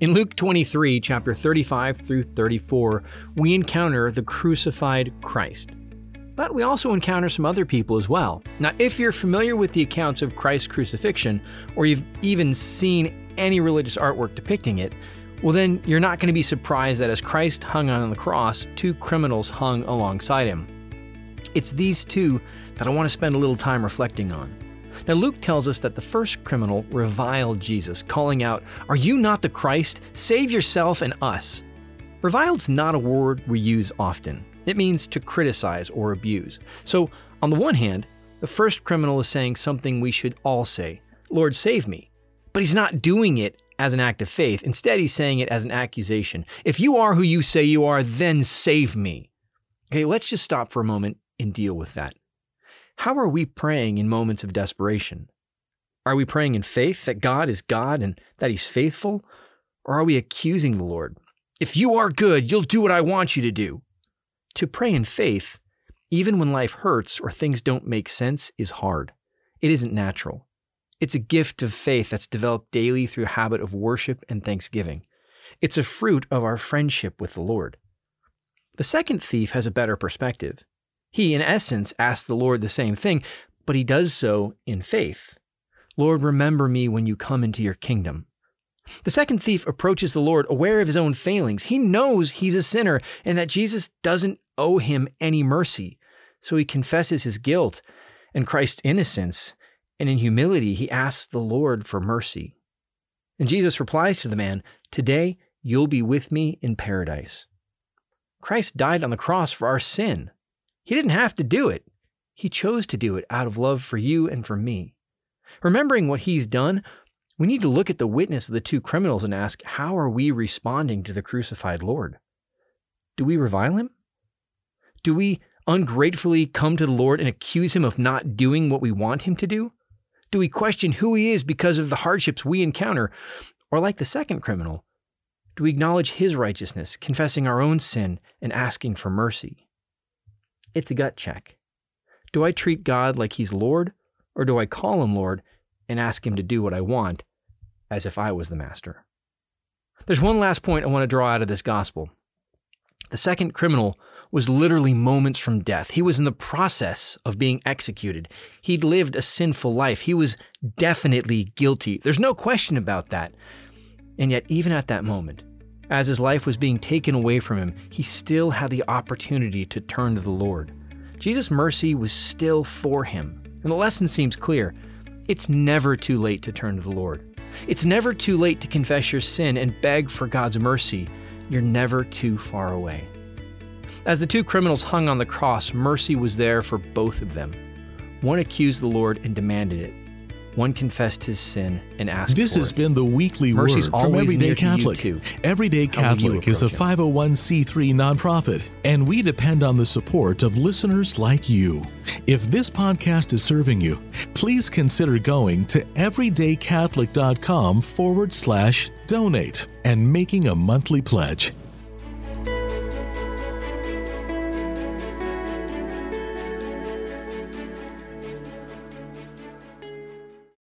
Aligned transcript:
In 0.00 0.12
Luke 0.12 0.36
23, 0.36 1.00
chapter 1.00 1.34
35 1.34 2.02
through 2.02 2.22
34, 2.22 3.02
we 3.34 3.52
encounter 3.52 4.12
the 4.12 4.22
crucified 4.22 5.12
Christ. 5.22 5.70
But 6.36 6.54
we 6.54 6.62
also 6.62 6.94
encounter 6.94 7.28
some 7.28 7.44
other 7.44 7.66
people 7.66 7.96
as 7.96 8.08
well. 8.08 8.44
Now, 8.60 8.70
if 8.78 9.00
you're 9.00 9.10
familiar 9.10 9.56
with 9.56 9.72
the 9.72 9.82
accounts 9.82 10.22
of 10.22 10.36
Christ's 10.36 10.68
crucifixion, 10.68 11.42
or 11.74 11.84
you've 11.84 12.04
even 12.22 12.54
seen 12.54 13.28
any 13.38 13.58
religious 13.58 13.96
artwork 13.96 14.36
depicting 14.36 14.78
it, 14.78 14.92
well, 15.42 15.52
then 15.52 15.82
you're 15.84 15.98
not 15.98 16.20
going 16.20 16.28
to 16.28 16.32
be 16.32 16.42
surprised 16.42 17.00
that 17.00 17.10
as 17.10 17.20
Christ 17.20 17.64
hung 17.64 17.90
on 17.90 18.08
the 18.08 18.14
cross, 18.14 18.68
two 18.76 18.94
criminals 18.94 19.50
hung 19.50 19.82
alongside 19.82 20.46
him. 20.46 20.68
It's 21.56 21.72
these 21.72 22.04
two 22.04 22.40
that 22.74 22.86
I 22.86 22.90
want 22.90 23.06
to 23.06 23.10
spend 23.10 23.34
a 23.34 23.38
little 23.38 23.56
time 23.56 23.82
reflecting 23.82 24.30
on. 24.30 24.67
Now, 25.08 25.14
Luke 25.14 25.40
tells 25.40 25.66
us 25.66 25.78
that 25.78 25.94
the 25.94 26.02
first 26.02 26.44
criminal 26.44 26.84
reviled 26.90 27.60
Jesus, 27.60 28.02
calling 28.02 28.42
out, 28.42 28.62
Are 28.90 28.96
you 28.96 29.16
not 29.16 29.40
the 29.40 29.48
Christ? 29.48 30.02
Save 30.12 30.50
yourself 30.50 31.00
and 31.00 31.14
us. 31.22 31.62
Reviled's 32.20 32.68
not 32.68 32.94
a 32.94 32.98
word 32.98 33.42
we 33.48 33.58
use 33.58 33.90
often. 33.98 34.44
It 34.66 34.76
means 34.76 35.06
to 35.06 35.18
criticize 35.18 35.88
or 35.88 36.12
abuse. 36.12 36.58
So, 36.84 37.10
on 37.42 37.48
the 37.48 37.58
one 37.58 37.74
hand, 37.74 38.06
the 38.40 38.46
first 38.46 38.84
criminal 38.84 39.18
is 39.18 39.26
saying 39.26 39.56
something 39.56 40.00
we 40.00 40.10
should 40.10 40.36
all 40.42 40.64
say 40.64 41.00
Lord, 41.30 41.56
save 41.56 41.88
me. 41.88 42.10
But 42.52 42.60
he's 42.60 42.74
not 42.74 43.00
doing 43.00 43.38
it 43.38 43.62
as 43.78 43.94
an 43.94 44.00
act 44.00 44.20
of 44.20 44.28
faith. 44.28 44.62
Instead, 44.62 45.00
he's 45.00 45.14
saying 45.14 45.38
it 45.38 45.48
as 45.48 45.64
an 45.64 45.70
accusation. 45.70 46.44
If 46.64 46.80
you 46.80 46.96
are 46.96 47.14
who 47.14 47.22
you 47.22 47.40
say 47.40 47.62
you 47.64 47.84
are, 47.84 48.02
then 48.02 48.44
save 48.44 48.94
me. 48.94 49.30
Okay, 49.90 50.04
let's 50.04 50.28
just 50.28 50.44
stop 50.44 50.70
for 50.70 50.80
a 50.82 50.84
moment 50.84 51.16
and 51.40 51.54
deal 51.54 51.74
with 51.74 51.94
that. 51.94 52.14
How 53.02 53.16
are 53.16 53.28
we 53.28 53.46
praying 53.46 53.98
in 53.98 54.08
moments 54.08 54.42
of 54.42 54.52
desperation? 54.52 55.30
Are 56.04 56.16
we 56.16 56.24
praying 56.24 56.56
in 56.56 56.62
faith 56.62 57.04
that 57.04 57.20
God 57.20 57.48
is 57.48 57.62
God 57.62 58.02
and 58.02 58.20
that 58.38 58.50
He's 58.50 58.66
faithful? 58.66 59.24
Or 59.84 59.94
are 59.94 60.04
we 60.04 60.16
accusing 60.16 60.76
the 60.76 60.84
Lord? 60.84 61.16
If 61.60 61.76
you 61.76 61.94
are 61.94 62.10
good, 62.10 62.50
you'll 62.50 62.62
do 62.62 62.80
what 62.80 62.90
I 62.90 63.00
want 63.00 63.36
you 63.36 63.42
to 63.42 63.52
do. 63.52 63.82
To 64.54 64.66
pray 64.66 64.92
in 64.92 65.04
faith, 65.04 65.60
even 66.10 66.40
when 66.40 66.52
life 66.52 66.72
hurts 66.72 67.20
or 67.20 67.30
things 67.30 67.62
don't 67.62 67.86
make 67.86 68.08
sense, 68.08 68.50
is 68.58 68.82
hard. 68.82 69.12
It 69.60 69.70
isn't 69.70 69.92
natural. 69.92 70.48
It's 71.00 71.14
a 71.14 71.20
gift 71.20 71.62
of 71.62 71.72
faith 71.72 72.10
that's 72.10 72.26
developed 72.26 72.72
daily 72.72 73.06
through 73.06 73.26
habit 73.26 73.60
of 73.60 73.72
worship 73.72 74.24
and 74.28 74.44
thanksgiving. 74.44 75.06
It's 75.62 75.78
a 75.78 75.84
fruit 75.84 76.26
of 76.32 76.42
our 76.42 76.56
friendship 76.56 77.20
with 77.20 77.34
the 77.34 77.42
Lord. 77.42 77.76
The 78.76 78.82
second 78.82 79.22
thief 79.22 79.52
has 79.52 79.68
a 79.68 79.70
better 79.70 79.96
perspective. 79.96 80.64
He, 81.10 81.34
in 81.34 81.42
essence, 81.42 81.94
asks 81.98 82.26
the 82.26 82.36
Lord 82.36 82.60
the 82.60 82.68
same 82.68 82.94
thing, 82.94 83.22
but 83.66 83.76
he 83.76 83.84
does 83.84 84.12
so 84.12 84.54
in 84.66 84.82
faith. 84.82 85.38
Lord, 85.96 86.22
remember 86.22 86.68
me 86.68 86.88
when 86.88 87.06
you 87.06 87.16
come 87.16 87.42
into 87.42 87.62
your 87.62 87.74
kingdom. 87.74 88.26
The 89.04 89.10
second 89.10 89.42
thief 89.42 89.66
approaches 89.66 90.12
the 90.12 90.20
Lord 90.20 90.46
aware 90.48 90.80
of 90.80 90.86
his 90.86 90.96
own 90.96 91.14
failings. 91.14 91.64
He 91.64 91.78
knows 91.78 92.30
he's 92.30 92.54
a 92.54 92.62
sinner 92.62 93.00
and 93.24 93.36
that 93.36 93.48
Jesus 93.48 93.90
doesn't 94.02 94.40
owe 94.56 94.78
him 94.78 95.08
any 95.20 95.42
mercy. 95.42 95.98
So 96.40 96.56
he 96.56 96.64
confesses 96.64 97.24
his 97.24 97.38
guilt 97.38 97.82
and 98.34 98.46
Christ's 98.46 98.82
innocence, 98.84 99.54
and 99.98 100.08
in 100.08 100.18
humility, 100.18 100.74
he 100.74 100.90
asks 100.90 101.26
the 101.26 101.40
Lord 101.40 101.86
for 101.86 102.00
mercy. 102.00 102.54
And 103.38 103.48
Jesus 103.48 103.80
replies 103.80 104.20
to 104.20 104.28
the 104.28 104.36
man, 104.36 104.62
Today 104.90 105.38
you'll 105.62 105.86
be 105.86 106.02
with 106.02 106.30
me 106.30 106.58
in 106.62 106.76
paradise. 106.76 107.46
Christ 108.40 108.76
died 108.76 109.02
on 109.02 109.10
the 109.10 109.16
cross 109.16 109.50
for 109.50 109.66
our 109.66 109.80
sin. 109.80 110.30
He 110.88 110.94
didn't 110.94 111.10
have 111.10 111.34
to 111.34 111.44
do 111.44 111.68
it. 111.68 111.84
He 112.32 112.48
chose 112.48 112.86
to 112.86 112.96
do 112.96 113.18
it 113.18 113.26
out 113.28 113.46
of 113.46 113.58
love 113.58 113.82
for 113.82 113.98
you 113.98 114.26
and 114.26 114.46
for 114.46 114.56
me. 114.56 114.94
Remembering 115.62 116.08
what 116.08 116.20
he's 116.20 116.46
done, 116.46 116.82
we 117.36 117.46
need 117.46 117.60
to 117.60 117.68
look 117.68 117.90
at 117.90 117.98
the 117.98 118.06
witness 118.06 118.48
of 118.48 118.54
the 118.54 118.62
two 118.62 118.80
criminals 118.80 119.22
and 119.22 119.34
ask, 119.34 119.62
how 119.64 119.98
are 119.98 120.08
we 120.08 120.30
responding 120.30 121.02
to 121.02 121.12
the 121.12 121.20
crucified 121.20 121.82
Lord? 121.82 122.16
Do 123.18 123.26
we 123.26 123.36
revile 123.36 123.76
him? 123.76 123.90
Do 125.02 125.14
we 125.14 125.40
ungratefully 125.66 126.46
come 126.46 126.78
to 126.78 126.86
the 126.86 126.92
Lord 126.92 127.20
and 127.20 127.28
accuse 127.28 127.76
him 127.76 127.84
of 127.84 127.98
not 127.98 128.34
doing 128.34 128.70
what 128.70 128.80
we 128.80 128.90
want 128.90 129.24
him 129.24 129.36
to 129.36 129.46
do? 129.46 129.72
Do 130.30 130.38
we 130.38 130.48
question 130.48 130.92
who 130.92 131.14
he 131.14 131.32
is 131.32 131.44
because 131.44 131.76
of 131.76 131.90
the 131.90 131.96
hardships 131.96 132.46
we 132.46 132.62
encounter? 132.62 133.10
Or, 133.70 133.78
like 133.78 133.98
the 133.98 134.06
second 134.06 134.40
criminal, 134.40 134.86
do 135.54 135.64
we 135.64 135.70
acknowledge 135.70 136.12
his 136.12 136.34
righteousness, 136.34 136.96
confessing 136.96 137.46
our 137.46 137.60
own 137.60 137.78
sin 137.78 138.20
and 138.40 138.54
asking 138.54 138.94
for 138.94 139.10
mercy? 139.10 139.67
It's 140.78 140.92
a 140.92 140.94
gut 140.94 141.16
check. 141.16 141.56
Do 142.32 142.44
I 142.44 142.52
treat 142.52 142.84
God 142.84 143.18
like 143.18 143.32
he's 143.32 143.52
Lord, 143.52 143.94
or 144.36 144.44
do 144.44 144.60
I 144.60 144.66
call 144.66 145.02
him 145.02 145.16
Lord 145.16 145.42
and 145.88 145.98
ask 145.98 146.24
him 146.24 146.36
to 146.36 146.42
do 146.44 146.62
what 146.62 146.72
I 146.72 146.80
want 146.80 147.24
as 147.90 148.06
if 148.06 148.16
I 148.16 148.30
was 148.30 148.48
the 148.48 148.54
master? 148.54 149.04
There's 150.06 150.20
one 150.20 150.38
last 150.38 150.62
point 150.62 150.84
I 150.84 150.88
want 150.88 151.02
to 151.02 151.08
draw 151.08 151.30
out 151.30 151.42
of 151.42 151.48
this 151.48 151.62
gospel. 151.62 152.10
The 153.10 153.16
second 153.16 153.54
criminal 153.54 153.98
was 154.30 154.48
literally 154.48 154.94
moments 154.94 155.40
from 155.40 155.64
death. 155.64 155.90
He 155.90 156.02
was 156.02 156.20
in 156.20 156.24
the 156.24 156.30
process 156.30 157.18
of 157.24 157.40
being 157.40 157.60
executed. 157.66 158.28
He'd 158.62 158.84
lived 158.84 159.16
a 159.16 159.22
sinful 159.22 159.74
life. 159.74 160.02
He 160.02 160.14
was 160.14 160.36
definitely 160.76 161.52
guilty. 161.56 161.98
There's 162.04 162.20
no 162.20 162.34
question 162.34 162.76
about 162.76 163.08
that. 163.08 163.32
And 164.16 164.30
yet, 164.30 164.44
even 164.46 164.70
at 164.70 164.86
that 164.86 165.02
moment, 165.02 165.42
as 165.90 166.06
his 166.06 166.20
life 166.20 166.46
was 166.46 166.56
being 166.56 166.78
taken 166.78 167.14
away 167.14 167.40
from 167.40 167.58
him, 167.58 167.74
he 167.90 168.02
still 168.02 168.50
had 168.50 168.70
the 168.70 168.84
opportunity 168.88 169.64
to 169.66 169.80
turn 169.80 170.14
to 170.14 170.20
the 170.20 170.30
Lord. 170.30 170.72
Jesus' 171.18 171.50
mercy 171.50 171.94
was 171.94 172.12
still 172.12 172.62
for 172.62 173.04
him. 173.04 173.42
And 173.62 173.72
the 173.72 173.76
lesson 173.76 174.06
seems 174.06 174.36
clear 174.36 174.74
it's 175.28 175.48
never 175.48 175.96
too 175.96 176.18
late 176.20 176.42
to 176.42 176.52
turn 176.52 176.76
to 176.76 176.82
the 176.82 176.90
Lord. 176.90 177.24
It's 177.66 177.84
never 177.84 178.14
too 178.14 178.36
late 178.36 178.60
to 178.60 178.68
confess 178.68 179.12
your 179.12 179.20
sin 179.20 179.56
and 179.56 179.78
beg 179.80 180.10
for 180.10 180.26
God's 180.26 180.58
mercy. 180.58 181.08
You're 181.50 181.62
never 181.62 182.04
too 182.04 182.38
far 182.38 182.72
away. 182.72 183.08
As 184.06 184.20
the 184.20 184.26
two 184.26 184.44
criminals 184.44 184.82
hung 184.82 185.08
on 185.08 185.18
the 185.18 185.26
cross, 185.26 185.74
mercy 185.74 186.16
was 186.16 186.36
there 186.36 186.62
for 186.62 186.78
both 186.78 187.20
of 187.20 187.34
them. 187.34 187.52
One 188.20 188.38
accused 188.38 188.80
the 188.80 188.86
Lord 188.86 189.20
and 189.24 189.34
demanded 189.34 189.80
it, 189.80 189.94
one 190.54 190.72
confessed 190.72 191.24
his 191.24 191.38
sin 191.38 191.80
and 191.98 192.10
asked 192.10 192.34
This 192.36 192.54
has 192.54 192.70
it. 192.70 192.76
been 192.76 192.94
the 192.94 193.04
weekly 193.04 193.52
Mercy's 193.52 193.90
word 193.90 194.00
from 194.00 194.14
Everyday 194.14 194.46
near 194.46 194.54
to 194.54 194.60
Catholic. 194.60 195.44
Everyday 195.44 195.86
Catholic 195.86 196.48
is 196.48 196.62
a 196.62 196.66
501c3 196.66 197.94
nonprofit, 197.94 198.62
and 198.84 199.06
we 199.06 199.22
depend 199.22 199.62
on 199.62 199.76
the 199.76 199.86
support 199.86 200.42
of 200.42 200.56
listeners 200.56 201.18
like 201.18 201.48
you. 201.48 201.84
If 202.26 202.44
this 202.44 202.68
podcast 202.70 203.32
is 203.32 203.42
serving 203.42 203.80
you, 203.80 204.00
please 204.34 204.68
consider 204.68 205.18
going 205.18 205.64
to 205.66 205.82
everydaycatholic.com 205.94 207.80
forward 207.80 208.32
slash 208.32 208.90
donate 209.06 209.66
and 209.84 210.12
making 210.12 210.48
a 210.48 210.54
monthly 210.54 211.00
pledge. 211.02 211.52